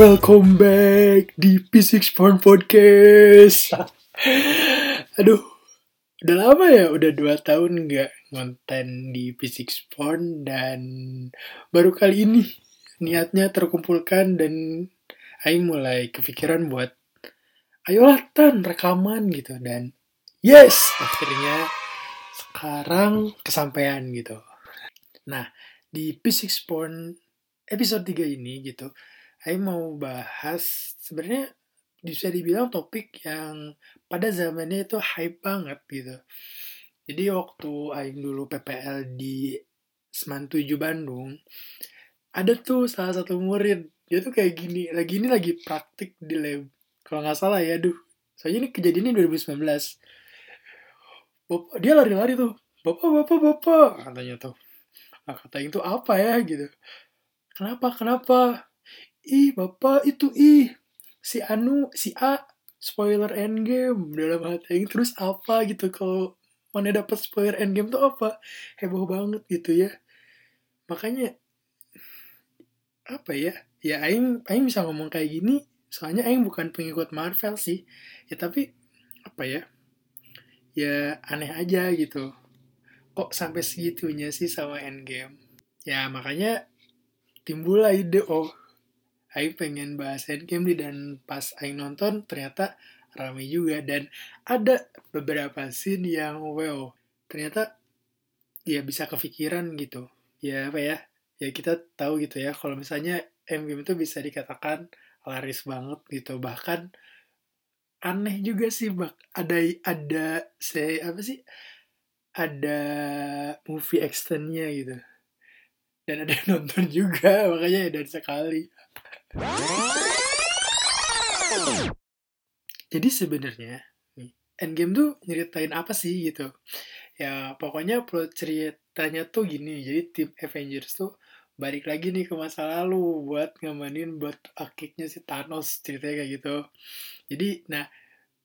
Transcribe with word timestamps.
Welcome 0.00 0.56
back 0.56 1.36
di 1.36 1.60
P6 1.60 2.16
Porn 2.16 2.40
Podcast. 2.40 3.76
Aduh, 5.20 5.44
udah 6.24 6.36
lama 6.40 6.72
ya, 6.72 6.88
udah 6.88 7.12
dua 7.12 7.36
tahun 7.36 7.84
nggak 7.84 8.32
ngonten 8.32 9.12
di 9.12 9.36
P6 9.36 9.92
Porn 9.92 10.40
dan 10.48 10.80
baru 11.68 11.92
kali 11.92 12.24
ini 12.24 12.48
niatnya 13.04 13.52
terkumpulkan 13.52 14.40
dan 14.40 14.88
Aing 15.44 15.68
mulai 15.68 16.08
kepikiran 16.08 16.72
buat 16.72 16.96
ayolah 17.84 18.24
tan 18.32 18.64
rekaman 18.64 19.28
gitu 19.28 19.60
dan 19.60 19.92
yes 20.40 20.96
akhirnya 20.96 21.68
sekarang 22.32 23.36
kesampaian 23.44 24.00
gitu. 24.16 24.40
Nah 25.28 25.52
di 25.92 26.16
P6 26.16 26.64
Porn 26.64 27.12
episode 27.68 28.08
3 28.08 28.32
ini 28.32 28.64
gitu 28.64 28.88
saya 29.40 29.56
mau 29.56 29.96
bahas 29.96 30.94
sebenarnya 31.00 31.48
bisa 32.04 32.28
dibilang 32.28 32.68
topik 32.68 33.24
yang 33.24 33.76
pada 34.08 34.28
zamannya 34.28 34.84
itu 34.84 34.96
hype 35.00 35.40
banget 35.40 35.80
gitu. 35.88 36.16
Jadi 37.08 37.24
waktu 37.32 37.72
Aing 37.96 38.20
dulu 38.20 38.46
PPL 38.46 39.16
di 39.16 39.56
Seman 40.12 40.46
7 40.46 40.62
Bandung, 40.76 41.34
ada 42.30 42.52
tuh 42.54 42.86
salah 42.86 43.16
satu 43.16 43.40
murid, 43.40 43.88
dia 44.06 44.22
tuh 44.22 44.30
kayak 44.30 44.54
gini, 44.54 44.92
lagi 44.92 45.18
ini 45.18 45.26
lagi 45.26 45.58
praktik 45.58 46.14
di 46.20 46.36
lab. 46.38 46.68
Kalau 47.02 47.24
nggak 47.24 47.38
salah 47.38 47.58
ya, 47.64 47.80
duh. 47.82 47.96
Soalnya 48.38 48.66
ini 48.66 48.68
kejadiannya 48.70 49.12
2019. 49.26 49.58
Bapak, 51.50 51.82
dia 51.82 51.92
lari-lari 51.98 52.38
tuh. 52.38 52.54
Bapak, 52.86 53.08
bapak, 53.10 53.38
bapak, 53.42 53.90
katanya 54.06 54.34
tuh. 54.38 54.54
Nah, 55.26 55.36
kata 55.36 55.58
itu 55.60 55.78
apa 55.82 56.14
ya 56.16 56.38
gitu. 56.46 56.70
Kenapa, 57.58 57.90
kenapa? 57.92 58.69
Ih 59.26 59.52
bapak 59.56 60.06
itu 60.08 60.32
ih. 60.36 60.72
Si 61.20 61.38
Anu 61.44 61.92
si 61.92 62.16
A 62.16 62.40
spoiler 62.80 63.30
endgame. 63.36 64.16
Dalam 64.16 64.42
hati 64.48 64.88
terus 64.88 65.12
apa 65.20 65.68
gitu? 65.68 65.92
Kalau 65.92 66.40
mana 66.72 66.94
dapat 66.94 67.18
spoiler 67.20 67.56
endgame 67.60 67.92
tuh 67.92 68.02
apa? 68.02 68.40
Heboh 68.80 69.04
banget 69.04 69.42
gitu 69.46 69.76
ya. 69.76 69.90
Makanya 70.88 71.36
apa 73.06 73.32
ya? 73.36 73.54
Ya 73.80 74.00
Aing 74.04 74.44
Aing 74.48 74.64
bisa 74.68 74.82
ngomong 74.82 75.12
kayak 75.12 75.28
gini. 75.28 75.64
Soalnya 75.92 76.24
Aing 76.24 76.46
bukan 76.46 76.72
pengikut 76.72 77.12
Marvel 77.12 77.54
sih. 77.60 77.84
Ya 78.32 78.40
tapi 78.40 78.72
apa 79.26 79.42
ya? 79.44 79.62
Ya 80.72 81.20
aneh 81.26 81.52
aja 81.52 81.92
gitu. 81.92 82.32
Kok 83.12 83.34
sampai 83.34 83.60
segitunya 83.60 84.30
sih 84.30 84.46
sama 84.46 84.80
endgame? 84.80 85.36
Ya 85.82 86.06
makanya 86.08 86.70
timbul 87.42 87.82
ide 87.88 88.22
oh 88.28 88.48
Aing 89.36 89.54
pengen 89.54 89.94
bahas 89.94 90.26
Endgame 90.26 90.74
nih 90.74 90.78
dan 90.82 90.96
pas 91.22 91.54
Aing 91.62 91.78
nonton 91.78 92.26
ternyata 92.26 92.74
rame 93.14 93.46
juga. 93.46 93.78
Dan 93.82 94.10
ada 94.46 94.86
beberapa 95.14 95.70
scene 95.70 96.06
yang 96.18 96.42
wow 96.42 96.90
ternyata 97.30 97.78
ya 98.66 98.82
bisa 98.82 99.06
kepikiran 99.06 99.74
gitu. 99.78 100.10
Ya 100.42 100.68
apa 100.70 100.80
ya? 100.82 100.96
Ya 101.40 101.48
kita 101.54 101.78
tahu 101.96 102.26
gitu 102.26 102.42
ya 102.42 102.52
kalau 102.52 102.74
misalnya 102.74 103.22
Endgame 103.46 103.82
itu 103.86 103.94
bisa 103.94 104.18
dikatakan 104.18 104.90
laris 105.26 105.62
banget 105.66 106.00
gitu. 106.10 106.38
Bahkan 106.42 106.90
aneh 108.00 108.36
juga 108.40 108.66
sih 108.72 108.88
bak 108.90 109.12
ada 109.36 109.56
ada 109.86 110.26
saya 110.58 111.12
apa 111.12 111.20
sih? 111.22 111.38
Ada 112.34 112.80
movie 113.66 114.02
extendnya 114.02 114.66
gitu. 114.74 114.96
Dan 116.06 116.26
ada 116.26 116.32
yang 116.34 116.48
nonton 116.58 116.84
juga 116.90 117.46
makanya 117.46 117.86
ya 117.86 117.90
dari 117.94 118.10
sekali 118.10 118.62
jadi 122.90 123.08
sebenarnya 123.10 123.78
Endgame 124.60 124.92
tuh 124.92 125.10
nyeritain 125.24 125.72
apa 125.72 125.96
sih 125.96 126.28
gitu? 126.28 126.52
Ya 127.16 127.56
pokoknya 127.56 128.04
plot 128.04 128.36
ceritanya 128.36 129.24
tuh 129.24 129.48
gini 129.48 129.80
jadi 129.80 130.00
tim 130.12 130.28
Avengers 130.36 131.00
tuh 131.00 131.16
balik 131.56 131.88
lagi 131.88 132.12
nih 132.12 132.28
ke 132.28 132.36
masa 132.36 132.68
lalu 132.68 133.24
buat 133.24 133.56
ngamanin 133.64 134.20
buat 134.20 134.36
akiknya 134.56 135.08
si 135.08 135.24
Thanos 135.24 135.80
ceritanya 135.80 136.24
kayak 136.24 136.30
gitu. 136.36 136.56
Jadi 137.32 137.48
nah 137.72 137.88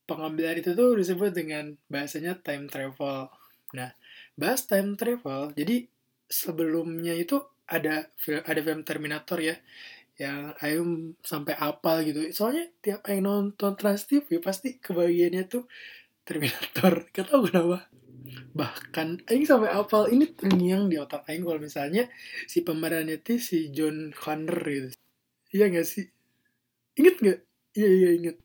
pengambilan 0.08 0.64
itu 0.64 0.72
tuh 0.72 0.96
disebut 0.96 1.36
dengan 1.36 1.76
bahasanya 1.92 2.40
time 2.40 2.72
travel. 2.72 3.28
Nah 3.76 3.92
bahas 4.40 4.64
time 4.72 4.96
travel 4.96 5.52
jadi 5.52 5.84
sebelumnya 6.32 7.12
itu 7.12 7.44
ada 7.68 8.08
ada 8.48 8.62
film 8.64 8.88
Terminator 8.88 9.40
ya 9.44 9.56
yang 10.16 10.56
Ayu 10.64 11.12
sampai 11.20 11.56
apal 11.60 12.08
gitu. 12.08 12.24
Soalnya 12.32 12.72
tiap 12.80 13.04
Ayu 13.08 13.20
nonton 13.20 13.76
Trans 13.76 14.08
TV 14.08 14.40
pasti 14.40 14.80
kebagiannya 14.80 15.44
tuh 15.48 15.68
Terminator. 16.24 17.04
Gak 17.16 17.28
tau 17.28 17.44
kenapa. 17.44 17.92
Bahkan 18.56 19.28
Aing 19.28 19.46
sampai 19.46 19.70
apal. 19.72 20.08
Ini 20.10 20.32
terngiang 20.36 20.88
di 20.88 20.96
otak 20.96 21.28
Aing 21.28 21.44
kalau 21.44 21.60
misalnya 21.60 22.08
si 22.48 22.64
pemerannya 22.64 23.20
tuh 23.20 23.38
si 23.38 23.70
John 23.76 24.16
Connor 24.16 24.60
gitu. 24.66 24.90
Iya 25.52 25.72
gak 25.72 25.88
sih? 25.88 26.08
Inget 26.96 27.16
gak 27.20 27.40
iya 27.76 27.90
iya 27.92 28.10
inget 28.16 28.38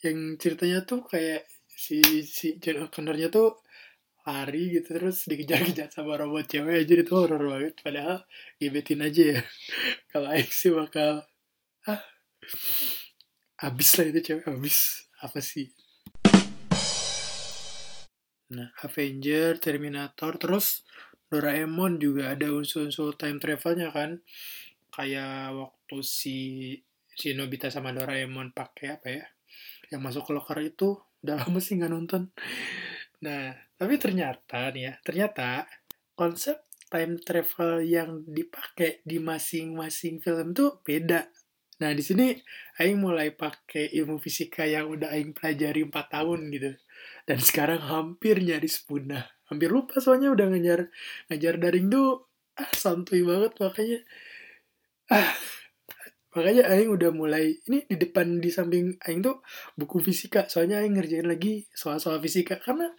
yang 0.00 0.40
ceritanya 0.40 0.86
tuh 0.88 1.04
kayak 1.04 1.44
si 1.68 2.00
si 2.24 2.56
John 2.58 2.88
Connornya 2.90 3.28
tuh 3.30 3.62
lari 4.28 4.76
gitu 4.76 4.92
terus 4.92 5.24
dikejar-kejar 5.24 5.88
sama 5.88 6.20
robot 6.20 6.44
cewek 6.44 6.84
aja 6.84 6.94
itu 7.00 7.12
horror 7.16 7.40
banget. 7.48 7.80
Padahal 7.80 8.28
gebetin 8.60 9.00
aja 9.00 9.40
ya. 9.40 9.42
Kalau 10.12 10.28
Aing 10.28 10.52
sih 10.52 10.68
bakal 10.68 11.24
ah 11.88 12.02
abis 13.64 13.90
lah 13.96 14.06
itu 14.12 14.20
cewek 14.20 14.44
abis 14.44 15.08
apa 15.24 15.40
sih? 15.40 15.72
Nah 18.52 18.68
Avenger 18.84 19.56
Terminator 19.56 20.36
terus 20.36 20.84
Doraemon 21.28 22.00
juga 22.00 22.36
ada 22.36 22.52
unsur-unsur 22.52 23.16
time 23.16 23.40
travelnya 23.40 23.88
kan. 23.88 24.20
Kayak 24.92 25.56
waktu 25.56 25.98
si 26.04 26.38
si 27.16 27.32
Nobita 27.32 27.72
sama 27.72 27.96
Doraemon 27.96 28.52
pakai 28.52 28.88
apa 28.92 29.08
ya 29.08 29.24
yang 29.88 30.04
masuk 30.04 30.28
ke 30.28 30.32
locker 30.36 30.60
itu 30.60 31.00
udah 31.24 31.48
lama 31.48 31.58
sih 31.64 31.80
nggak 31.80 31.92
nonton. 31.92 32.28
Nah 33.24 33.67
tapi 33.78 33.94
ternyata 33.96 34.74
nih 34.74 34.82
ya 34.90 34.92
ternyata 35.00 35.64
konsep 36.18 36.58
time 36.90 37.16
travel 37.22 37.84
yang 37.86 38.26
dipakai 38.26 39.00
di 39.06 39.22
masing-masing 39.22 40.18
film 40.18 40.50
tuh 40.52 40.82
beda 40.82 41.30
Nah, 41.78 41.94
di 41.94 42.02
sini 42.02 42.34
Aing 42.82 42.98
mulai 42.98 43.30
pakai 43.30 43.94
ilmu 43.94 44.18
fisika 44.18 44.66
yang 44.66 44.90
udah 44.90 45.14
Aing 45.14 45.30
pelajari 45.30 45.86
4 45.86 45.94
tahun 46.10 46.40
gitu. 46.50 46.74
Dan 47.22 47.38
sekarang 47.38 47.78
hampir 47.86 48.42
nyaris 48.42 48.82
punah. 48.82 49.22
Hampir 49.46 49.70
lupa 49.70 50.02
soalnya 50.02 50.34
udah 50.34 50.46
ngajar 50.50 50.90
ngajar 51.30 51.54
daring 51.62 51.86
tuh 51.88 52.28
ah 52.58 52.70
santuy 52.74 53.22
banget 53.22 53.54
makanya 53.62 53.98
ah 55.14 55.30
makanya 56.34 56.64
Aing 56.74 56.90
udah 56.90 57.10
mulai 57.14 57.56
ini 57.70 57.86
di 57.86 57.96
depan 57.96 58.42
di 58.42 58.50
samping 58.50 58.98
Aing 59.06 59.22
tuh 59.24 59.40
buku 59.78 60.02
fisika 60.02 60.50
soalnya 60.50 60.82
Aing 60.82 60.98
ngerjain 60.98 61.24
lagi 61.24 61.64
soal-soal 61.72 62.18
fisika 62.20 62.58
karena 62.58 62.90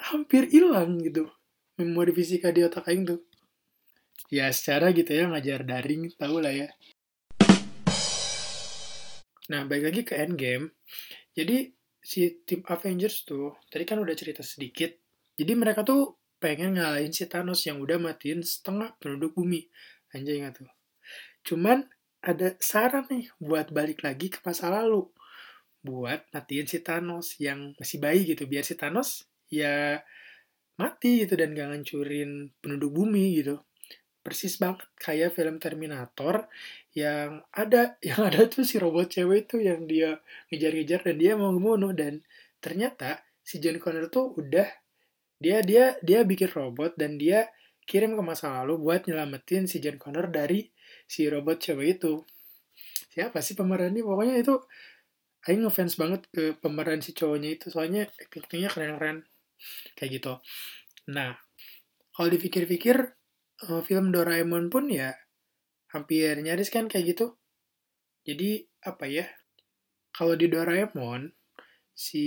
hampir 0.00 0.48
hilang 0.52 1.00
gitu 1.00 1.28
memori 1.80 2.12
fisika 2.12 2.52
di 2.52 2.64
otak 2.64 2.88
Aing 2.88 3.04
tuh 3.04 3.20
ya 4.32 4.48
secara 4.50 4.90
gitu 4.92 5.12
ya 5.12 5.28
ngajar 5.28 5.62
daring 5.62 6.12
tau 6.16 6.40
lah 6.40 6.52
ya 6.52 6.68
Nah, 9.46 9.62
balik 9.62 9.94
lagi 9.94 10.02
ke 10.02 10.18
Endgame. 10.18 10.74
Jadi, 11.30 11.70
si 12.02 12.42
tim 12.42 12.66
Avengers 12.66 13.22
tuh, 13.22 13.54
tadi 13.70 13.86
kan 13.86 14.02
udah 14.02 14.14
cerita 14.18 14.42
sedikit. 14.42 14.90
Jadi 15.38 15.52
mereka 15.54 15.86
tuh 15.86 16.18
pengen 16.42 16.78
ngalahin 16.78 17.12
si 17.12 17.28
Thanos 17.28 17.62
yang 17.68 17.78
udah 17.78 18.00
matiin 18.00 18.42
setengah 18.42 18.96
penduduk 18.98 19.36
bumi. 19.36 19.68
Anjay 20.14 20.42
nggak 20.42 20.62
tuh? 20.62 20.70
Cuman 21.46 21.86
ada 22.24 22.58
saran 22.58 23.06
nih 23.06 23.30
buat 23.38 23.70
balik 23.70 24.02
lagi 24.02 24.32
ke 24.32 24.42
masa 24.42 24.72
lalu. 24.72 25.06
Buat 25.84 26.26
matiin 26.34 26.66
si 26.66 26.82
Thanos 26.82 27.38
yang 27.38 27.76
masih 27.78 28.02
bayi 28.02 28.26
gitu. 28.26 28.48
Biar 28.48 28.64
si 28.66 28.74
Thanos 28.74 29.28
ya 29.52 30.00
mati 30.76 31.24
gitu 31.24 31.34
dan 31.40 31.56
gak 31.56 31.68
ngancurin 31.72 32.52
penduduk 32.60 32.90
bumi 32.92 33.40
gitu. 33.40 33.62
Persis 34.20 34.58
banget 34.58 34.82
kayak 34.98 35.38
film 35.38 35.56
Terminator 35.62 36.50
yang 36.92 37.46
ada 37.54 37.94
yang 38.08 38.20
ada 38.26 38.46
tuh 38.50 38.66
si 38.66 38.76
robot 38.76 39.08
cewek 39.12 39.48
itu 39.48 39.62
yang 39.62 39.86
dia 39.86 40.18
ngejar-ngejar 40.50 41.00
dan 41.06 41.16
dia 41.16 41.32
mau 41.38 41.54
ngebunuh 41.54 41.92
dan 41.94 42.20
ternyata 42.58 43.22
si 43.46 43.62
John 43.62 43.78
Connor 43.78 44.10
tuh 44.10 44.34
udah 44.34 44.66
dia 45.38 45.60
dia 45.62 45.94
dia 46.02 46.24
bikin 46.26 46.50
robot 46.50 46.98
dan 46.98 47.20
dia 47.20 47.46
kirim 47.86 48.18
ke 48.18 48.22
masa 48.24 48.50
lalu 48.50 48.82
buat 48.82 49.06
nyelamatin 49.06 49.70
si 49.70 49.78
John 49.78 50.00
Connor 50.02 50.26
dari 50.32 50.66
si 51.06 51.30
robot 51.30 51.62
cewek 51.62 52.02
itu. 52.02 52.26
Siapa 53.14 53.38
sih 53.40 53.54
pemerannya? 53.54 54.02
Pokoknya 54.02 54.36
itu 54.36 54.58
Aing 55.46 55.62
ngefans 55.62 55.94
banget 55.94 56.26
ke 56.34 56.58
pemeran 56.58 56.98
si 56.98 57.14
cowoknya 57.14 57.54
itu. 57.54 57.70
Soalnya 57.70 58.10
actingnya 58.18 58.66
keren-keren 58.66 59.22
kayak 59.98 60.20
gitu 60.22 60.32
nah 61.08 61.36
kalau 62.16 62.32
dipikir-pikir 62.32 62.96
uh, 63.68 63.82
film 63.84 64.08
Doraemon 64.08 64.72
pun 64.72 64.88
ya 64.88 65.12
hampir 65.92 66.36
nyaris 66.40 66.68
kan 66.68 66.88
kayak 66.88 67.16
gitu. 67.16 67.36
Jadi 68.26 68.64
apa 68.84 69.08
ya? 69.08 69.24
Kalau 70.12 70.36
di 70.36 70.48
Doraemon 70.48 71.32
si 71.96 72.24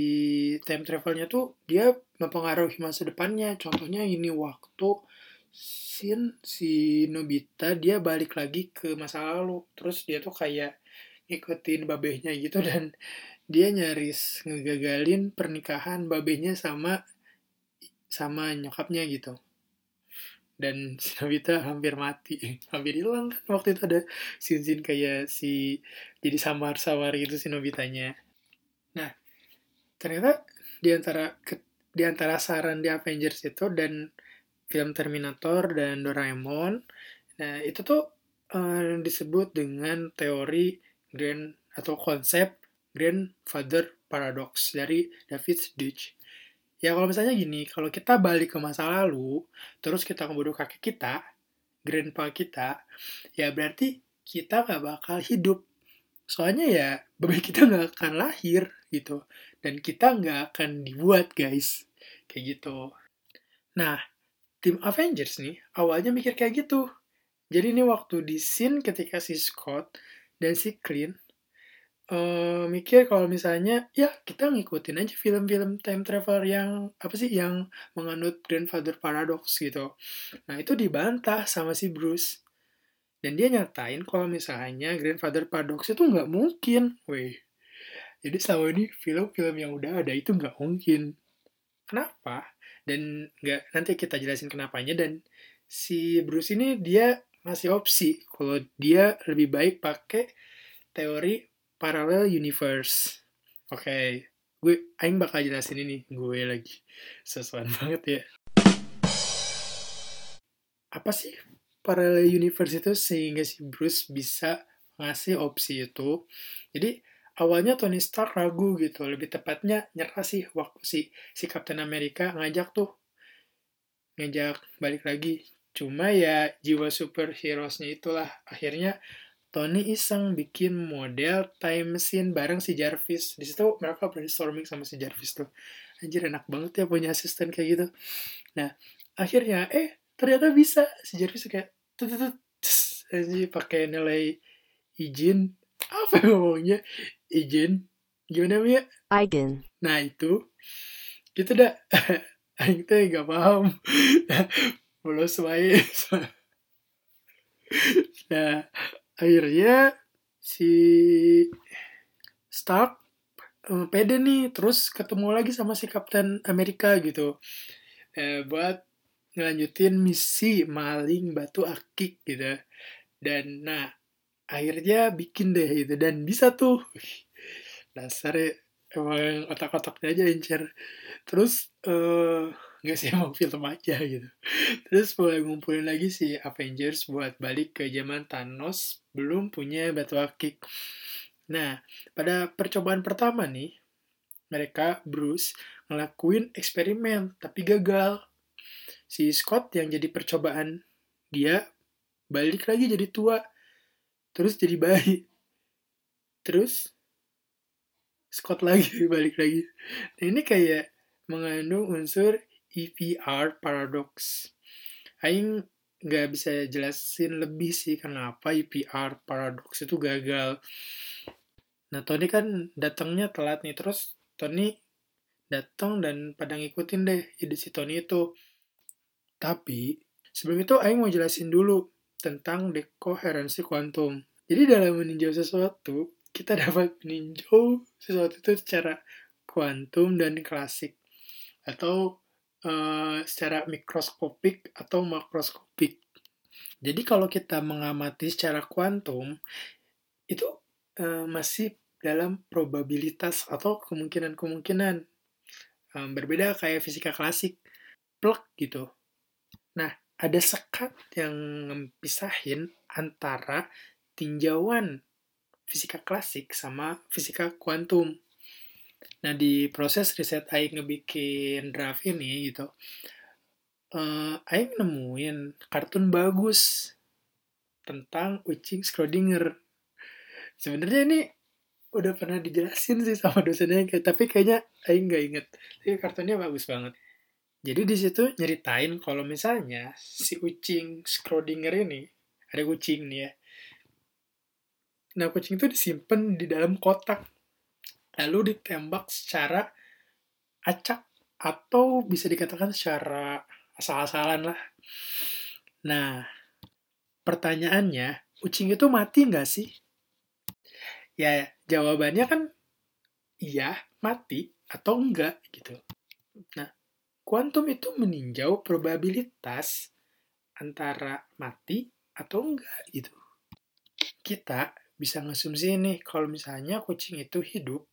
time 0.66 0.82
travelnya 0.82 1.30
tuh 1.30 1.62
dia 1.66 1.94
mempengaruhi 2.18 2.82
masa 2.82 3.06
depannya. 3.06 3.54
Contohnya 3.62 4.02
ini 4.06 4.34
waktu 4.34 4.90
sin 5.50 6.38
si 6.46 7.06
Nobita 7.10 7.74
dia 7.74 7.98
balik 7.98 8.38
lagi 8.38 8.74
ke 8.74 8.98
masa 8.98 9.26
lalu. 9.26 9.66
Terus 9.78 10.06
dia 10.06 10.22
tuh 10.24 10.34
kayak 10.34 10.80
ngikutin 11.30 11.86
babehnya 11.86 12.34
gitu 12.34 12.62
dan 12.70 12.94
dia 13.50 13.74
nyaris 13.74 14.46
ngegagalin 14.46 15.34
pernikahan 15.34 16.06
babehnya 16.06 16.54
sama 16.54 17.06
sama 18.10 18.52
nyokapnya 18.58 19.06
gitu. 19.08 19.38
Dan 20.60 20.76
si 21.04 21.16
Nobita 21.22 21.64
hampir 21.64 21.96
mati. 21.96 22.60
Hampir 22.74 23.00
hilang 23.00 23.32
kan 23.32 23.62
waktu 23.62 23.78
itu 23.78 23.82
ada 23.88 24.02
sin-sin 24.42 24.84
kayak 24.84 25.32
si 25.32 25.80
jadi 26.20 26.36
samar-samar 26.36 27.16
gitu 27.16 27.40
si 27.40 27.48
Nobitanya. 27.48 28.18
Nah 28.98 29.14
ternyata 30.00 30.44
di 30.80 30.90
antara 30.96 31.36
di 31.92 32.04
antara 32.08 32.40
saran 32.40 32.80
di 32.80 32.88
Avengers 32.88 33.44
itu 33.44 33.68
dan 33.76 34.08
film 34.72 34.96
Terminator 34.96 35.76
dan 35.76 36.08
Doraemon 36.08 36.80
nah 37.40 37.60
itu 37.60 37.84
tuh 37.84 38.04
uh, 38.56 39.00
disebut 39.00 39.56
dengan 39.56 40.12
teori 40.16 40.80
grand 41.12 41.56
atau 41.76 41.96
konsep 41.96 42.60
grandfather 42.92 43.96
paradox 44.08 44.76
dari 44.76 45.08
David 45.28 45.60
Deutsch 45.76 46.19
Ya 46.80 46.96
kalau 46.96 47.12
misalnya 47.12 47.36
gini, 47.36 47.68
kalau 47.68 47.92
kita 47.92 48.16
balik 48.16 48.56
ke 48.56 48.58
masa 48.60 48.88
lalu, 48.88 49.44
terus 49.84 50.08
kita 50.08 50.24
ngebunuh 50.26 50.56
kakek 50.56 50.80
kita, 50.80 51.28
grandpa 51.84 52.32
kita, 52.32 52.88
ya 53.36 53.52
berarti 53.52 54.00
kita 54.24 54.64
gak 54.64 54.80
bakal 54.80 55.20
hidup. 55.20 55.68
Soalnya 56.24 56.66
ya, 56.72 56.90
baby 57.20 57.44
kita 57.52 57.68
gak 57.68 58.00
akan 58.00 58.14
lahir 58.16 58.72
gitu. 58.88 59.28
Dan 59.60 59.84
kita 59.84 60.16
gak 60.16 60.56
akan 60.56 60.88
dibuat 60.88 61.36
guys. 61.36 61.84
Kayak 62.32 62.58
gitu. 62.58 62.96
Nah, 63.76 64.00
tim 64.64 64.80
Avengers 64.80 65.44
nih, 65.44 65.60
awalnya 65.76 66.16
mikir 66.16 66.32
kayak 66.32 66.64
gitu. 66.64 66.88
Jadi 67.50 67.76
ini 67.76 67.84
waktu 67.84 68.24
di 68.24 68.38
scene 68.38 68.80
ketika 68.80 69.18
si 69.20 69.36
Scott 69.36 69.98
dan 70.38 70.54
si 70.56 70.78
Clint 70.80 71.18
uh, 72.10 72.66
mikir 72.70 73.06
kalau 73.06 73.30
misalnya 73.30 73.90
ya 73.94 74.10
kita 74.26 74.50
ngikutin 74.50 75.00
aja 75.02 75.16
film-film 75.16 75.78
time 75.82 76.02
travel 76.02 76.42
yang 76.46 76.90
apa 76.98 77.16
sih 77.16 77.30
yang 77.30 77.70
menganut 77.94 78.42
grandfather 78.46 78.98
paradox 78.98 79.58
gitu. 79.62 79.94
Nah 80.50 80.56
itu 80.58 80.74
dibantah 80.74 81.46
sama 81.46 81.78
si 81.78 81.90
Bruce 81.94 82.42
dan 83.20 83.36
dia 83.36 83.52
nyatain 83.52 84.08
kalau 84.08 84.32
misalnya 84.32 84.96
grandfather 84.96 85.46
paradox 85.52 85.92
itu 85.92 86.08
nggak 86.08 86.32
mungkin, 86.32 86.96
weh. 87.06 87.36
Jadi 88.20 88.38
selama 88.40 88.66
ini 88.76 88.86
film-film 88.92 89.56
yang 89.56 89.72
udah 89.76 90.04
ada 90.04 90.12
itu 90.12 90.32
nggak 90.36 90.56
mungkin. 90.60 91.16
Kenapa? 91.88 92.56
Dan 92.84 93.28
nggak 93.44 93.76
nanti 93.76 93.92
kita 94.00 94.16
jelasin 94.20 94.48
kenapanya 94.48 94.96
dan 94.96 95.20
si 95.68 96.24
Bruce 96.24 96.56
ini 96.56 96.80
dia 96.80 97.20
ngasih 97.44 97.72
opsi 97.72 98.24
kalau 98.28 98.60
dia 98.76 99.16
lebih 99.28 99.48
baik 99.52 99.76
pakai 99.80 100.28
teori 100.92 101.49
parallel 101.80 102.28
universe. 102.28 103.24
Oke, 103.72 103.88
okay. 103.88 104.08
gue 104.60 104.94
aing 105.00 105.16
bakal 105.16 105.40
jelasin 105.40 105.80
ini 105.80 106.04
gue 106.12 106.44
lagi. 106.44 106.84
Sesuai 107.24 107.66
banget 107.80 108.02
ya. 108.06 108.22
Apa 110.92 111.16
sih 111.16 111.32
parallel 111.80 112.28
universe 112.28 112.84
itu 112.84 112.92
sehingga 112.92 113.48
si 113.48 113.64
Bruce 113.64 114.12
bisa 114.12 114.68
ngasih 115.00 115.40
opsi 115.40 115.88
itu. 115.88 116.28
Jadi 116.76 117.00
awalnya 117.40 117.80
Tony 117.80 118.04
Stark 118.04 118.36
ragu 118.36 118.76
gitu, 118.76 119.08
lebih 119.08 119.32
tepatnya 119.32 119.88
nyerah 119.96 120.22
sih 120.28 120.44
waktu 120.52 120.84
si 120.84 121.00
si 121.32 121.48
Captain 121.48 121.80
America 121.80 122.36
ngajak 122.36 122.76
tuh 122.76 123.00
ngajak 124.20 124.60
balik 124.84 125.08
lagi. 125.08 125.48
Cuma 125.72 126.12
ya 126.12 126.52
jiwa 126.60 126.92
superhero-nya 126.92 127.88
itulah 127.88 128.28
akhirnya 128.44 129.00
Tony 129.50 129.82
iseng 129.90 130.38
bikin 130.38 130.78
model 130.78 131.50
time 131.58 131.98
machine 131.98 132.30
bareng 132.34 132.62
si 132.62 132.78
Jarvis. 132.78 133.34
Di 133.34 133.50
situ 133.50 133.78
mereka 133.82 134.14
brainstorming 134.14 134.70
sama 134.70 134.86
si 134.86 135.02
Jarvis 135.02 135.34
tuh. 135.34 135.50
Anjir 136.06 136.30
enak 136.30 136.46
banget 136.46 136.84
ya 136.84 136.86
punya 136.86 137.10
asisten 137.12 137.50
kayak 137.50 137.68
gitu. 137.74 137.86
Nah, 138.56 138.70
akhirnya 139.18 139.66
eh 139.74 139.98
ternyata 140.14 140.54
bisa. 140.54 140.86
Si 141.02 141.18
Jarvis 141.18 141.50
kayak 141.50 141.74
tutut 141.98 142.38
anjir 143.10 143.50
pakai 143.50 143.90
nilai 143.90 144.38
izin. 145.02 145.58
Apa 145.90 146.22
ngomongnya? 146.30 146.86
Izin. 147.34 147.90
Gimana 148.30 148.62
ya 148.62 148.86
Eigen. 149.10 149.66
Nah 149.82 150.06
itu. 150.06 150.46
Itu 151.34 151.58
dah. 151.58 151.74
Aing 152.62 152.86
teh 152.86 153.10
gak 153.10 153.26
paham. 153.26 153.74
Belum 155.04 155.26
sesuai 155.26 155.80
nah 158.34 158.66
akhirnya 159.20 159.94
si 160.40 160.72
Stark 162.48 162.98
um, 163.68 163.92
pede 163.92 164.18
nih 164.18 164.50
terus 164.56 164.88
ketemu 164.90 165.36
lagi 165.36 165.52
sama 165.52 165.76
si 165.76 165.86
Kapten 165.86 166.40
Amerika 166.48 166.96
gitu. 167.04 167.38
Eh, 168.16 168.48
buat 168.48 168.82
ngelanjutin 169.36 170.00
misi 170.00 170.64
maling 170.66 171.36
batu 171.36 171.68
akik 171.68 172.24
gitu. 172.24 172.58
Dan 173.20 173.68
nah 173.68 173.92
akhirnya 174.48 175.12
bikin 175.12 175.52
deh 175.52 175.70
gitu. 175.86 175.94
Dan 176.00 176.24
bisa 176.24 176.56
tuh. 176.56 176.82
Dasar 177.94 178.34
emang 178.90 179.46
otak-otaknya 179.50 180.18
aja 180.18 180.26
incer 180.26 180.62
terus 181.30 181.70
uh, 181.86 182.50
nggak 182.80 182.98
sih 182.98 183.12
emang 183.12 183.36
film 183.36 183.64
aja 183.68 183.96
gitu. 184.00 184.30
Terus 184.88 185.12
mulai 185.20 185.40
ngumpulin 185.44 185.86
lagi 185.86 186.08
si 186.08 186.40
Avengers 186.40 187.12
buat 187.12 187.36
balik 187.38 187.84
ke 187.84 187.92
zaman 187.92 188.26
Thanos 188.26 189.04
belum 189.12 189.52
punya 189.52 189.92
batu 189.92 190.16
akik 190.16 190.62
nah 191.50 191.82
pada 192.14 192.46
percobaan 192.54 193.02
pertama 193.02 193.50
nih 193.50 193.74
mereka 194.54 195.02
Bruce 195.06 195.54
ngelakuin 195.90 196.54
eksperimen 196.54 197.38
tapi 197.42 197.66
gagal. 197.66 198.22
Si 199.10 199.34
Scott 199.34 199.74
yang 199.74 199.90
jadi 199.90 200.06
percobaan 200.10 200.86
dia 201.34 201.66
balik 202.30 202.70
lagi 202.70 202.86
jadi 202.86 203.10
tua 203.10 203.42
terus 204.34 204.58
jadi 204.58 204.78
bayi. 204.78 205.26
Terus 206.46 206.94
Scott 208.30 208.62
lagi 208.62 209.06
balik 209.14 209.38
lagi. 209.42 209.66
Nah, 210.22 210.26
ini 210.30 210.42
kayak 210.46 210.94
mengandung 211.30 211.90
unsur 211.94 212.38
EPR 212.74 213.62
paradox. 213.62 214.48
Aing 215.26 215.66
nggak 216.00 216.28
bisa 216.32 216.52
jelasin 216.72 217.44
lebih 217.44 217.76
sih 217.76 218.00
kenapa 218.00 218.56
EPR 218.56 219.26
paradox 219.28 219.84
itu 219.84 220.00
gagal. 220.00 220.64
Nah 221.92 222.02
Tony 222.06 222.30
kan 222.30 222.72
datangnya 222.78 223.34
telat 223.34 223.66
nih 223.66 223.76
terus 223.76 224.16
Tony 224.40 224.80
datang 225.50 226.00
dan 226.00 226.38
pada 226.38 226.56
ngikutin 226.56 227.02
deh 227.04 227.22
ide 227.42 227.58
si 227.58 227.74
Tony 227.74 228.00
itu. 228.00 228.32
Tapi 229.42 229.98
sebelum 230.32 230.64
itu 230.64 230.76
Aing 230.80 231.02
mau 231.02 231.12
jelasin 231.12 231.50
dulu 231.50 231.90
tentang 232.20 232.72
dekoherensi 232.76 233.66
kuantum. 233.66 234.22
Jadi 234.50 234.64
dalam 234.66 234.98
meninjau 234.98 235.32
sesuatu, 235.32 236.20
kita 236.36 236.58
dapat 236.60 237.00
meninjau 237.06 237.86
sesuatu 237.98 238.40
itu 238.40 238.52
secara 238.60 239.00
kuantum 239.48 240.20
dan 240.20 240.40
klasik. 240.46 241.00
Atau 241.64 242.22
uh, 242.66 243.22
secara 243.24 243.68
mikroskopik 243.68 244.72
atau 244.76 245.06
makroskopik. 245.06 246.02
Jadi 246.80 247.02
kalau 247.04 247.28
kita 247.28 247.60
mengamati 247.60 248.32
secara 248.32 248.64
kuantum 248.64 249.36
itu 250.28 250.48
uh, 251.00 251.28
masih 251.28 251.76
dalam 252.00 252.48
probabilitas 252.48 253.44
atau 253.52 253.76
kemungkinan-kemungkinan 253.84 255.04
um, 255.96 256.10
berbeda 256.16 256.56
kayak 256.56 256.80
fisika 256.80 257.12
klasik 257.12 257.60
plug 258.24 258.40
gitu. 258.56 258.88
Nah, 259.76 259.92
ada 260.20 260.40
sekat 260.40 260.96
yang 261.16 261.36
memisahin 261.68 262.72
antara 262.92 263.68
tinjauan 264.16 265.04
fisika 265.64 266.00
klasik 266.02 266.52
sama 266.52 267.00
fisika 267.08 267.56
kuantum. 267.56 268.20
Nah 269.24 269.34
di 269.36 269.68
proses 269.72 270.16
riset 270.16 270.48
Aing 270.52 270.80
ngebikin 270.80 271.76
draft 271.76 272.04
ini 272.08 272.52
gitu, 272.52 272.72
uh, 273.96 274.36
Aing 274.48 274.80
nemuin 274.80 275.60
kartun 275.68 276.08
bagus 276.08 276.94
tentang 277.84 278.40
Ucing 278.48 278.86
Schrodinger. 278.86 279.60
Sebenarnya 280.60 281.02
ini 281.08 281.20
udah 281.90 282.14
pernah 282.14 282.38
dijelasin 282.38 283.02
sih 283.02 283.18
sama 283.18 283.42
dosennya, 283.42 283.88
tapi 284.00 284.30
kayaknya 284.30 284.64
Aing 284.88 285.10
nggak 285.10 285.24
inget. 285.26 285.46
Tapi 285.52 285.98
kartunnya 286.00 286.38
bagus 286.38 286.70
banget. 286.70 286.94
Jadi 287.60 287.82
di 287.84 287.96
situ 288.00 288.24
nyeritain 288.40 289.04
kalau 289.04 289.28
misalnya 289.28 289.92
si 290.00 290.40
Ucing 290.40 291.04
Schrodinger 291.04 291.76
ini 291.76 292.08
ada 292.50 292.64
kucing 292.64 293.12
nih 293.12 293.20
ya. 293.28 293.32
Nah, 295.20 295.28
kucing 295.34 295.60
itu 295.60 295.68
disimpan 295.68 296.40
di 296.40 296.46
dalam 296.48 296.80
kotak. 296.80 297.28
Lalu 298.20 298.54
ditembak 298.54 299.08
secara 299.08 299.64
acak 300.68 301.08
atau 301.40 302.04
bisa 302.04 302.28
dikatakan 302.28 302.76
secara 302.76 303.40
asal-asalan 303.80 304.52
lah. 304.52 304.60
Nah, 305.88 306.28
pertanyaannya, 307.24 308.36
kucing 308.44 308.76
itu 308.76 308.92
mati 308.92 309.24
nggak 309.24 309.48
sih? 309.48 309.72
Ya, 311.16 311.48
jawabannya 311.68 312.26
kan 312.28 312.42
iya, 313.40 313.80
mati 314.04 314.52
atau 314.68 315.00
enggak 315.00 315.40
gitu. 315.56 315.80
Nah, 316.60 316.70
kuantum 317.24 317.68
itu 317.72 317.96
meninjau 317.96 318.60
probabilitas 318.60 319.96
antara 320.60 321.24
mati 321.40 321.88
atau 322.16 322.44
enggak 322.44 322.84
gitu. 322.92 323.16
Kita 324.20 324.76
bisa 325.00 325.24
ngasumsi 325.24 325.80
nih 325.80 325.98
kalau 326.04 326.28
misalnya 326.28 326.84
kucing 326.84 327.20
itu 327.24 327.40
hidup 327.40 327.88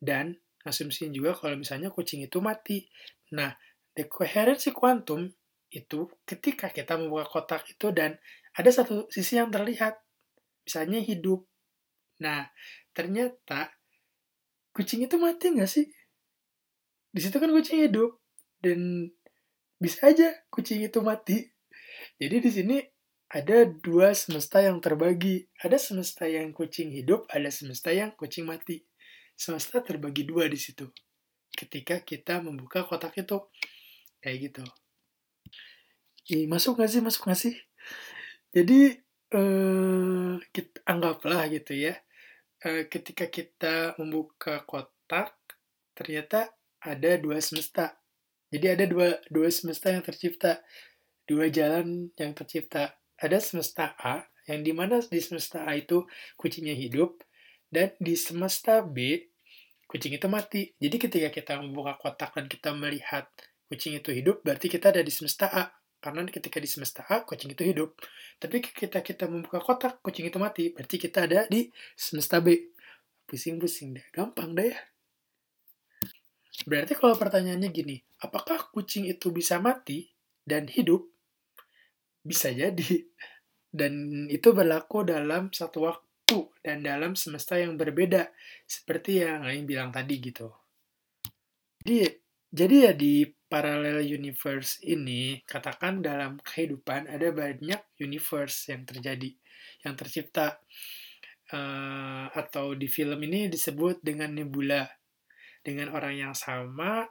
dan 0.00 0.38
ngasumsiin 0.64 1.12
juga 1.12 1.36
kalau 1.36 1.60
misalnya 1.60 1.92
kucing 1.92 2.24
itu 2.24 2.40
mati. 2.40 2.88
Nah, 3.36 3.52
dekoherensi 3.92 4.72
kuantum 4.72 5.28
itu 5.70 6.06
ketika 6.24 6.70
kita 6.70 6.94
membuka 6.96 7.26
kotak 7.28 7.66
itu 7.68 7.90
dan 7.90 8.16
ada 8.54 8.70
satu 8.70 9.10
sisi 9.10 9.36
yang 9.36 9.50
terlihat, 9.50 9.98
misalnya 10.64 11.02
hidup. 11.02 11.44
Nah, 12.22 12.46
ternyata 12.94 13.74
kucing 14.70 15.04
itu 15.04 15.18
mati 15.18 15.50
nggak 15.50 15.70
sih? 15.70 15.86
Di 17.10 17.20
situ 17.22 17.36
kan 17.38 17.50
kucing 17.50 17.86
hidup 17.86 18.18
dan 18.62 19.10
bisa 19.78 20.10
aja 20.10 20.32
kucing 20.48 20.82
itu 20.86 20.98
mati. 21.02 21.50
Jadi 22.18 22.36
di 22.38 22.50
sini 22.50 22.76
ada 23.34 23.66
dua 23.66 24.14
semesta 24.14 24.62
yang 24.62 24.78
terbagi. 24.78 25.50
Ada 25.58 25.78
semesta 25.78 26.30
yang 26.30 26.54
kucing 26.54 26.94
hidup, 26.94 27.26
ada 27.26 27.50
semesta 27.50 27.90
yang 27.90 28.14
kucing 28.14 28.46
mati. 28.46 28.86
Semesta 29.34 29.82
terbagi 29.82 30.22
dua 30.22 30.46
di 30.46 30.58
situ. 30.58 30.86
Ketika 31.50 32.02
kita 32.02 32.38
membuka 32.38 32.86
kotak 32.86 33.18
itu. 33.18 33.38
Kayak 34.22 34.38
gitu. 34.50 34.64
Ih, 36.32 36.48
masuk 36.48 36.80
gak 36.80 36.88
sih? 36.88 37.02
Masuk 37.04 37.28
gak 37.28 37.36
sih? 37.38 37.54
Jadi, 38.54 38.96
eh, 39.34 40.34
kita, 40.54 40.80
anggaplah 40.88 41.50
gitu 41.52 41.76
ya. 41.76 41.98
Eh, 42.64 42.88
ketika 42.88 43.28
kita 43.28 43.92
membuka 44.00 44.64
kotak, 44.64 45.36
ternyata 45.92 46.48
ada 46.80 47.20
dua 47.20 47.36
semesta. 47.44 48.00
Jadi 48.48 48.66
ada 48.70 48.84
dua, 48.88 49.20
dua 49.28 49.52
semesta 49.52 49.92
yang 49.92 50.00
tercipta. 50.00 50.64
Dua 51.28 51.52
jalan 51.52 52.08
yang 52.16 52.32
tercipta 52.32 52.96
ada 53.18 53.38
semesta 53.40 53.96
A, 53.96 54.24
yang 54.48 54.60
di 54.60 54.72
mana 54.72 55.00
di 55.00 55.20
semesta 55.20 55.64
A 55.64 55.72
itu 55.76 56.04
kucingnya 56.36 56.76
hidup, 56.76 57.20
dan 57.74 57.90
di 57.98 58.14
semesta 58.14 58.86
B, 58.86 59.18
kucing 59.90 60.14
itu 60.14 60.30
mati. 60.30 60.70
Jadi 60.78 60.96
ketika 61.02 61.28
kita 61.34 61.58
membuka 61.58 61.98
kotak 61.98 62.30
dan 62.38 62.46
kita 62.46 62.70
melihat 62.70 63.26
kucing 63.66 63.98
itu 63.98 64.14
hidup, 64.14 64.46
berarti 64.46 64.70
kita 64.70 64.94
ada 64.94 65.02
di 65.02 65.10
semesta 65.10 65.50
A. 65.50 65.74
Karena 65.98 66.22
ketika 66.30 66.62
di 66.62 66.70
semesta 66.70 67.02
A, 67.10 67.26
kucing 67.26 67.50
itu 67.50 67.66
hidup. 67.66 67.98
Tapi 68.38 68.62
ketika 68.62 69.02
kita 69.02 69.26
membuka 69.26 69.58
kotak, 69.58 69.98
kucing 70.06 70.30
itu 70.30 70.38
mati. 70.38 70.70
Berarti 70.70 71.02
kita 71.02 71.26
ada 71.26 71.50
di 71.50 71.66
semesta 71.98 72.38
B. 72.38 72.54
Pusing-pusing 73.26 73.98
deh. 73.98 74.06
Gampang 74.14 74.54
deh 74.54 74.70
ya. 74.70 74.78
Berarti 76.70 76.94
kalau 76.94 77.18
pertanyaannya 77.18 77.74
gini, 77.74 77.98
apakah 78.22 78.70
kucing 78.70 79.10
itu 79.10 79.34
bisa 79.34 79.58
mati 79.58 80.14
dan 80.46 80.70
hidup? 80.70 81.02
Bisa 82.22 82.54
jadi. 82.54 83.10
Dan 83.74 84.30
itu 84.30 84.54
berlaku 84.54 85.02
dalam 85.02 85.50
satu 85.50 85.90
waktu 85.90 86.13
dan 86.60 86.80
dalam 86.80 87.12
semesta 87.14 87.60
yang 87.60 87.76
berbeda. 87.76 88.32
Seperti 88.64 89.24
yang 89.24 89.44
Aing 89.44 89.68
bilang 89.68 89.92
tadi 89.92 90.20
gitu. 90.20 90.48
Jadi, 91.84 92.08
jadi 92.48 92.76
ya 92.90 92.92
di 92.96 93.28
parallel 93.28 94.00
universe 94.02 94.80
ini, 94.84 95.44
katakan 95.44 96.00
dalam 96.00 96.40
kehidupan 96.40 97.12
ada 97.12 97.28
banyak 97.30 98.00
universe 98.00 98.72
yang 98.72 98.88
terjadi, 98.88 99.30
yang 99.84 99.94
tercipta. 99.94 100.60
Uh, 101.52 102.32
atau 102.32 102.72
di 102.72 102.88
film 102.88 103.20
ini 103.20 103.52
disebut 103.52 104.00
dengan 104.00 104.32
nebula. 104.32 104.88
Dengan 105.60 105.92
orang 105.92 106.16
yang 106.16 106.34
sama 106.36 107.04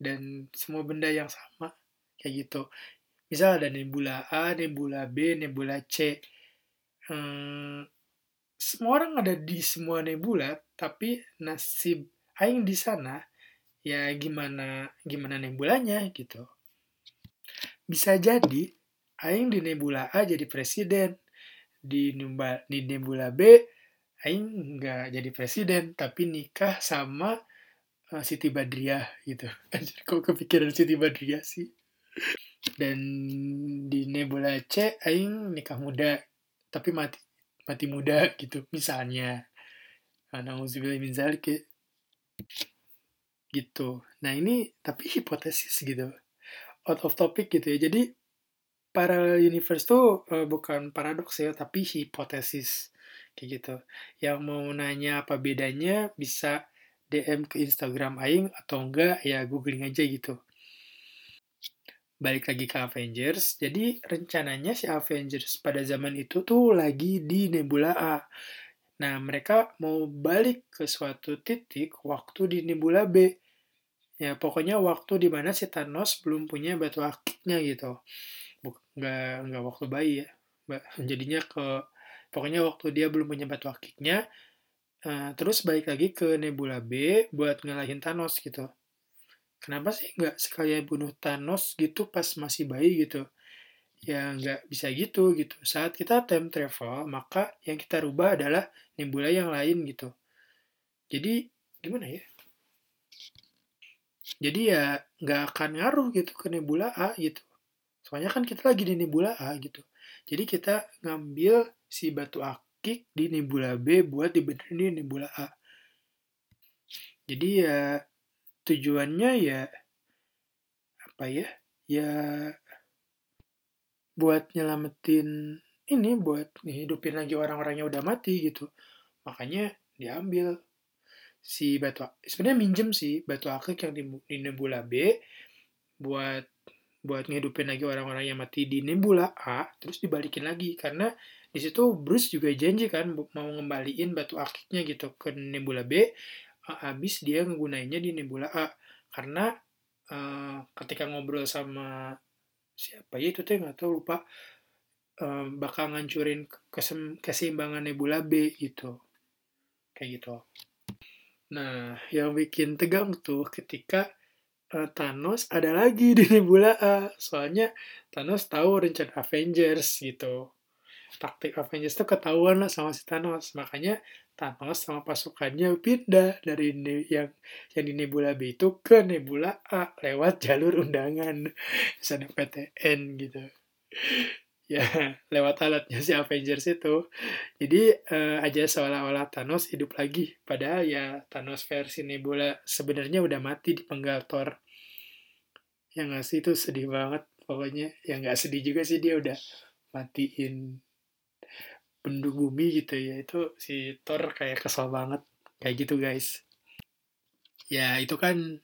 dan 0.00 0.48
semua 0.56 0.84
benda 0.84 1.08
yang 1.12 1.28
sama 1.28 1.72
kayak 2.16 2.44
gitu 2.44 2.68
misal 3.30 3.62
ada 3.62 3.70
nebula 3.70 4.26
A, 4.26 4.52
nebula 4.58 5.06
B, 5.06 5.38
nebula 5.38 5.78
C. 5.86 6.18
Hmm, 7.06 7.86
semua 8.60 9.00
orang 9.00 9.24
ada 9.24 9.32
di 9.32 9.64
semua 9.64 10.04
nebula, 10.04 10.60
tapi 10.76 11.16
nasib 11.40 12.04
aing 12.36 12.60
di 12.60 12.76
sana 12.76 13.16
ya 13.80 14.12
gimana 14.20 14.84
gimana 15.00 15.40
nebulanya 15.40 16.04
gitu. 16.12 16.44
Bisa 17.88 18.20
jadi 18.20 18.68
aing 19.24 19.48
di 19.48 19.64
nebula 19.64 20.12
A 20.12 20.28
jadi 20.28 20.44
presiden, 20.44 21.16
di 21.80 22.12
nebula, 22.12 22.60
di 22.68 22.84
nebula 22.84 23.32
B 23.32 23.40
aing 24.28 24.76
nggak 24.76 25.16
jadi 25.16 25.30
presiden 25.32 25.96
tapi 25.96 26.28
nikah 26.28 26.76
sama 26.84 27.40
uh, 28.12 28.20
Siti 28.20 28.52
Badriah 28.52 29.08
gitu. 29.24 29.48
Anjir, 29.72 30.04
kok 30.04 30.20
kepikiran 30.20 30.68
Siti 30.68 31.00
Badriah 31.00 31.40
sih? 31.40 31.64
dan 32.76 32.98
di 33.88 34.04
Nebula 34.04 34.60
C 34.68 35.00
aing 35.00 35.56
nikah 35.56 35.80
muda 35.80 36.20
tapi 36.68 36.92
mati 36.92 37.16
mati 37.70 37.86
muda 37.86 38.34
gitu 38.34 38.66
misalnya. 38.74 39.46
Nauzubillah 40.34 40.98
min 40.98 41.14
zalik 41.14 41.46
gitu. 43.54 44.02
Nah 44.22 44.32
ini 44.34 44.74
tapi 44.82 45.06
hipotesis 45.06 45.78
gitu. 45.86 46.10
Out 46.86 47.06
of 47.06 47.14
topic 47.14 47.50
gitu 47.54 47.70
ya. 47.70 47.86
Jadi 47.86 48.10
para 48.90 49.38
universe 49.38 49.86
tuh 49.86 50.26
uh, 50.34 50.46
bukan 50.50 50.90
paradoks 50.90 51.38
ya 51.38 51.54
tapi 51.54 51.86
hipotesis. 51.86 52.90
Kayak 53.38 53.48
gitu. 53.54 53.74
Yang 54.18 54.38
mau 54.42 54.66
nanya 54.74 55.22
apa 55.22 55.38
bedanya 55.38 56.10
bisa 56.18 56.66
DM 57.10 57.46
ke 57.46 57.62
Instagram 57.62 58.18
Aing 58.22 58.50
atau 58.54 58.86
enggak 58.86 59.22
ya 59.26 59.42
googling 59.46 59.82
aja 59.82 60.02
gitu 60.06 60.38
balik 62.20 62.52
lagi 62.52 62.68
ke 62.68 62.76
Avengers. 62.76 63.56
Jadi 63.56 63.96
rencananya 64.04 64.76
si 64.76 64.84
Avengers 64.84 65.56
pada 65.64 65.80
zaman 65.80 66.12
itu 66.20 66.44
tuh 66.44 66.76
lagi 66.76 67.24
di 67.24 67.48
Nebula 67.48 67.96
A. 67.96 68.20
Nah, 69.00 69.16
mereka 69.16 69.72
mau 69.80 70.04
balik 70.04 70.68
ke 70.68 70.84
suatu 70.84 71.40
titik 71.40 72.04
waktu 72.04 72.42
di 72.44 72.58
Nebula 72.68 73.08
B. 73.08 73.32
Ya, 74.20 74.36
pokoknya 74.36 74.76
waktu 74.76 75.16
di 75.16 75.28
mana 75.32 75.56
si 75.56 75.64
Thanos 75.72 76.20
belum 76.20 76.44
punya 76.44 76.76
batu 76.76 77.00
akiknya 77.00 77.56
gitu. 77.64 78.04
Nggak, 79.00 79.48
nggak 79.48 79.62
waktu 79.64 79.84
bayi 79.88 80.12
ya. 80.20 80.28
Jadinya 81.00 81.40
ke, 81.40 81.88
pokoknya 82.28 82.60
waktu 82.68 82.92
dia 82.92 83.08
belum 83.08 83.32
punya 83.32 83.48
batu 83.48 83.72
akiknya, 83.72 84.28
uh, 85.08 85.32
terus 85.34 85.64
balik 85.64 85.88
lagi 85.88 86.12
ke 86.12 86.36
Nebula 86.36 86.84
B 86.84 87.24
buat 87.32 87.64
ngalahin 87.64 88.04
Thanos 88.04 88.36
gitu 88.44 88.68
kenapa 89.62 89.92
sih 89.94 90.08
nggak 90.16 90.36
sekalian 90.40 90.84
bunuh 90.88 91.12
Thanos 91.22 91.76
gitu 91.76 92.08
pas 92.08 92.26
masih 92.40 92.64
bayi 92.66 93.04
gitu? 93.06 93.28
Ya 94.02 94.32
nggak 94.32 94.66
bisa 94.72 94.88
gitu 94.90 95.36
gitu. 95.36 95.54
Saat 95.62 95.94
kita 96.00 96.24
time 96.24 96.48
travel 96.48 97.04
maka 97.06 97.52
yang 97.68 97.76
kita 97.76 98.00
rubah 98.00 98.34
adalah 98.40 98.64
nebula 98.96 99.28
yang 99.28 99.52
lain 99.52 99.84
gitu. 99.84 100.08
Jadi 101.12 101.46
gimana 101.84 102.08
ya? 102.08 102.22
Jadi 104.40 104.60
ya 104.72 104.96
nggak 105.20 105.40
akan 105.52 105.70
ngaruh 105.76 106.08
gitu 106.16 106.32
ke 106.32 106.48
nebula 106.48 106.88
A 106.96 107.12
gitu. 107.20 107.42
Soalnya 108.00 108.32
kan 108.32 108.42
kita 108.48 108.64
lagi 108.72 108.88
di 108.88 108.96
nebula 108.96 109.36
A 109.36 109.52
gitu. 109.60 109.84
Jadi 110.24 110.44
kita 110.48 110.88
ngambil 111.04 111.68
si 111.84 112.08
batu 112.14 112.40
akik 112.40 113.10
di 113.12 113.28
nebula 113.28 113.76
B 113.76 114.00
buat 114.06 114.32
dibenerin 114.32 114.96
di 114.96 115.04
nebula 115.04 115.28
A. 115.36 115.50
Jadi 117.28 117.62
ya 117.62 118.00
tujuannya 118.64 119.30
ya 119.40 119.60
apa 121.00 121.24
ya 121.28 121.48
ya 121.90 122.10
buat 124.16 124.52
nyelamatin 124.52 125.58
ini 125.90 126.10
buat 126.14 126.54
ngehidupin 126.62 127.18
lagi 127.18 127.34
orang-orang 127.34 127.82
yang 127.82 127.90
udah 127.90 128.02
mati 128.04 128.38
gitu. 128.46 128.70
Makanya 129.26 129.74
diambil 129.98 130.54
si 131.40 131.80
batu 131.80 132.04
sebenarnya 132.20 132.56
minjem 132.60 132.88
sih 132.92 133.24
batu 133.24 133.48
akik 133.48 133.80
yang 133.88 133.92
di, 133.96 134.02
di 134.28 134.36
nebula 134.44 134.84
B 134.84 135.18
buat 135.96 136.44
buat 137.00 137.24
ngehidupin 137.32 137.64
lagi 137.72 137.84
orang-orang 137.88 138.28
yang 138.28 138.38
mati 138.38 138.68
di 138.68 138.84
nebula 138.84 139.32
A 139.34 139.66
terus 139.80 139.98
dibalikin 139.98 140.46
lagi. 140.46 140.78
Karena 140.78 141.10
di 141.50 141.58
situ 141.58 141.98
Bruce 141.98 142.30
juga 142.30 142.52
janji 142.54 142.86
kan 142.86 143.10
mau 143.10 143.48
ngembaliin 143.50 144.14
batu 144.14 144.38
akiknya 144.38 144.86
gitu 144.86 145.18
ke 145.18 145.34
nebula 145.34 145.82
B 145.82 146.06
habis 146.66 147.24
dia 147.24 147.46
ngegunainnya 147.46 148.00
di 148.02 148.10
Nebula 148.12 148.48
A. 148.52 148.68
Karena 149.10 149.50
uh, 150.12 150.58
ketika 150.76 151.08
ngobrol 151.08 151.48
sama 151.48 152.14
siapa 152.76 153.20
ya 153.20 153.32
itu 153.32 153.44
tuh 153.44 153.60
nggak 153.60 153.76
tahu 153.76 154.02
lupa. 154.02 154.24
Um, 155.20 155.60
bakal 155.60 155.92
ngancurin 155.92 156.48
keseimbangan 157.20 157.84
Nebula 157.84 158.24
B 158.24 158.56
gitu. 158.56 159.04
Kayak 159.92 160.10
gitu. 160.20 160.34
Nah 161.52 162.00
yang 162.08 162.32
bikin 162.32 162.80
tegang 162.80 163.12
tuh 163.20 163.44
ketika 163.52 164.08
uh, 164.72 164.88
Thanos 164.92 165.50
ada 165.52 165.76
lagi 165.76 166.16
di 166.16 166.24
Nebula 166.24 166.72
A. 166.80 167.12
Soalnya 167.20 167.72
Thanos 168.08 168.48
tahu 168.48 168.88
rencana 168.88 169.12
Avengers 169.20 170.00
gitu 170.00 170.59
taktik 171.18 171.58
Avengers 171.58 171.96
tuh 171.96 172.06
ketahuan 172.06 172.62
lah 172.62 172.70
sama 172.70 172.94
si 172.94 173.02
Thanos. 173.02 173.56
Makanya 173.58 173.98
Thanos 174.38 174.86
sama 174.86 175.02
pasukannya 175.02 175.74
pindah 175.82 176.40
dari 176.40 176.72
yang 177.10 177.28
yang 177.74 177.84
di 177.84 177.92
Nebula 177.96 178.32
B 178.38 178.54
itu 178.54 178.78
ke 178.80 179.02
Nebula 179.02 179.64
A 179.66 179.90
lewat 179.98 180.46
jalur 180.46 180.86
undangan. 180.86 181.50
Misalnya 181.98 182.28
PTN 182.30 183.00
gitu. 183.18 183.42
Ya 184.70 184.86
lewat 185.34 185.66
alatnya 185.66 185.98
si 185.98 186.14
Avengers 186.14 186.62
itu. 186.70 187.10
Jadi 187.58 187.90
uh, 187.90 188.38
aja 188.38 188.70
seolah-olah 188.70 189.26
Thanos 189.26 189.66
hidup 189.74 189.98
lagi. 189.98 190.38
Padahal 190.46 190.86
ya 190.86 191.26
Thanos 191.26 191.66
versi 191.66 192.06
Nebula 192.06 192.54
sebenarnya 192.62 193.18
udah 193.18 193.42
mati 193.42 193.74
di 193.74 193.82
penggal 193.82 194.30
Thor. 194.30 194.62
Yang 195.90 196.08
ngasih 196.14 196.36
itu 196.46 196.52
sedih 196.54 196.86
banget 196.86 197.26
pokoknya. 197.50 197.90
Yang 198.06 198.18
nggak 198.22 198.38
sedih 198.38 198.62
juga 198.62 198.86
sih 198.86 199.02
dia 199.02 199.18
udah 199.18 199.34
matiin 199.90 200.78
penduduk 202.02 202.48
bumi 202.48 202.82
gitu 202.82 202.96
ya. 202.96 203.14
Itu 203.20 203.54
si 203.60 204.00
Thor 204.04 204.32
kayak 204.32 204.64
kesel 204.64 204.88
banget. 204.90 205.22
Kayak 205.60 205.76
gitu 205.86 205.94
guys. 206.00 206.42
Ya 207.70 208.00
itu 208.02 208.18
kan 208.18 208.58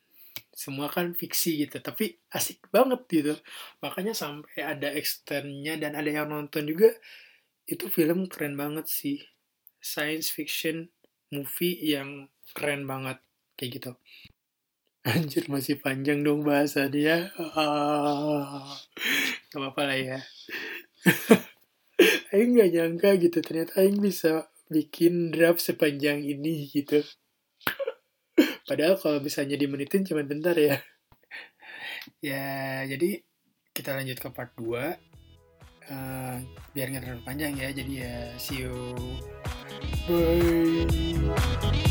semua 0.57 0.89
kan 0.89 1.13
fiksi 1.13 1.69
gitu 1.69 1.79
tapi 1.85 2.17
asik 2.33 2.67
banget 2.73 3.01
gitu. 3.13 3.35
Makanya 3.85 4.17
sampai 4.17 4.65
ada 4.65 4.89
eksternnya 4.93 5.77
dan 5.77 5.93
ada 5.95 6.09
yang 6.09 6.33
nonton 6.33 6.65
juga 6.67 6.91
itu 7.69 7.87
film 7.93 8.27
keren 8.27 8.57
banget 8.57 8.89
sih. 8.89 9.21
Science 9.79 10.33
fiction 10.33 10.89
movie 11.31 11.79
yang 11.85 12.33
keren 12.57 12.89
banget. 12.89 13.21
Kayak 13.55 13.71
gitu. 13.79 13.93
Anjir 15.07 15.47
masih 15.47 15.79
panjang 15.79 16.27
dong 16.27 16.43
bahasa 16.43 16.91
ah, 16.91 16.91
gak 19.55 19.55
apa-apa 19.55 19.83
lah 19.87 19.99
ya 20.03 20.19
Aing 22.37 22.61
gak 22.61 22.71
nyangka 22.77 23.11
gitu 23.17 23.41
ternyata 23.41 23.81
Aing 23.81 23.97
bisa 24.05 24.53
bikin 24.69 25.33
draft 25.33 25.65
sepanjang 25.65 26.21
ini 26.21 26.69
gitu. 26.69 27.01
Padahal 28.69 29.01
kalau 29.01 29.25
misalnya 29.25 29.57
dimenitin 29.57 30.05
cuma 30.05 30.21
bentar 30.21 30.53
ya. 30.53 30.77
ya 32.21 32.85
jadi 32.85 33.25
kita 33.73 33.97
lanjut 33.97 34.17
ke 34.21 34.29
part 34.33 34.53
2 34.57 34.69
uh, 34.69 34.89
eh, 35.93 36.37
biar 36.73 36.87
nggak 36.93 37.03
terlalu 37.05 37.23
panjang 37.29 37.53
ya 37.57 37.69
jadi 37.73 37.93
ya 37.93 38.17
see 38.41 38.65
you 38.65 38.73
bye 40.09 41.86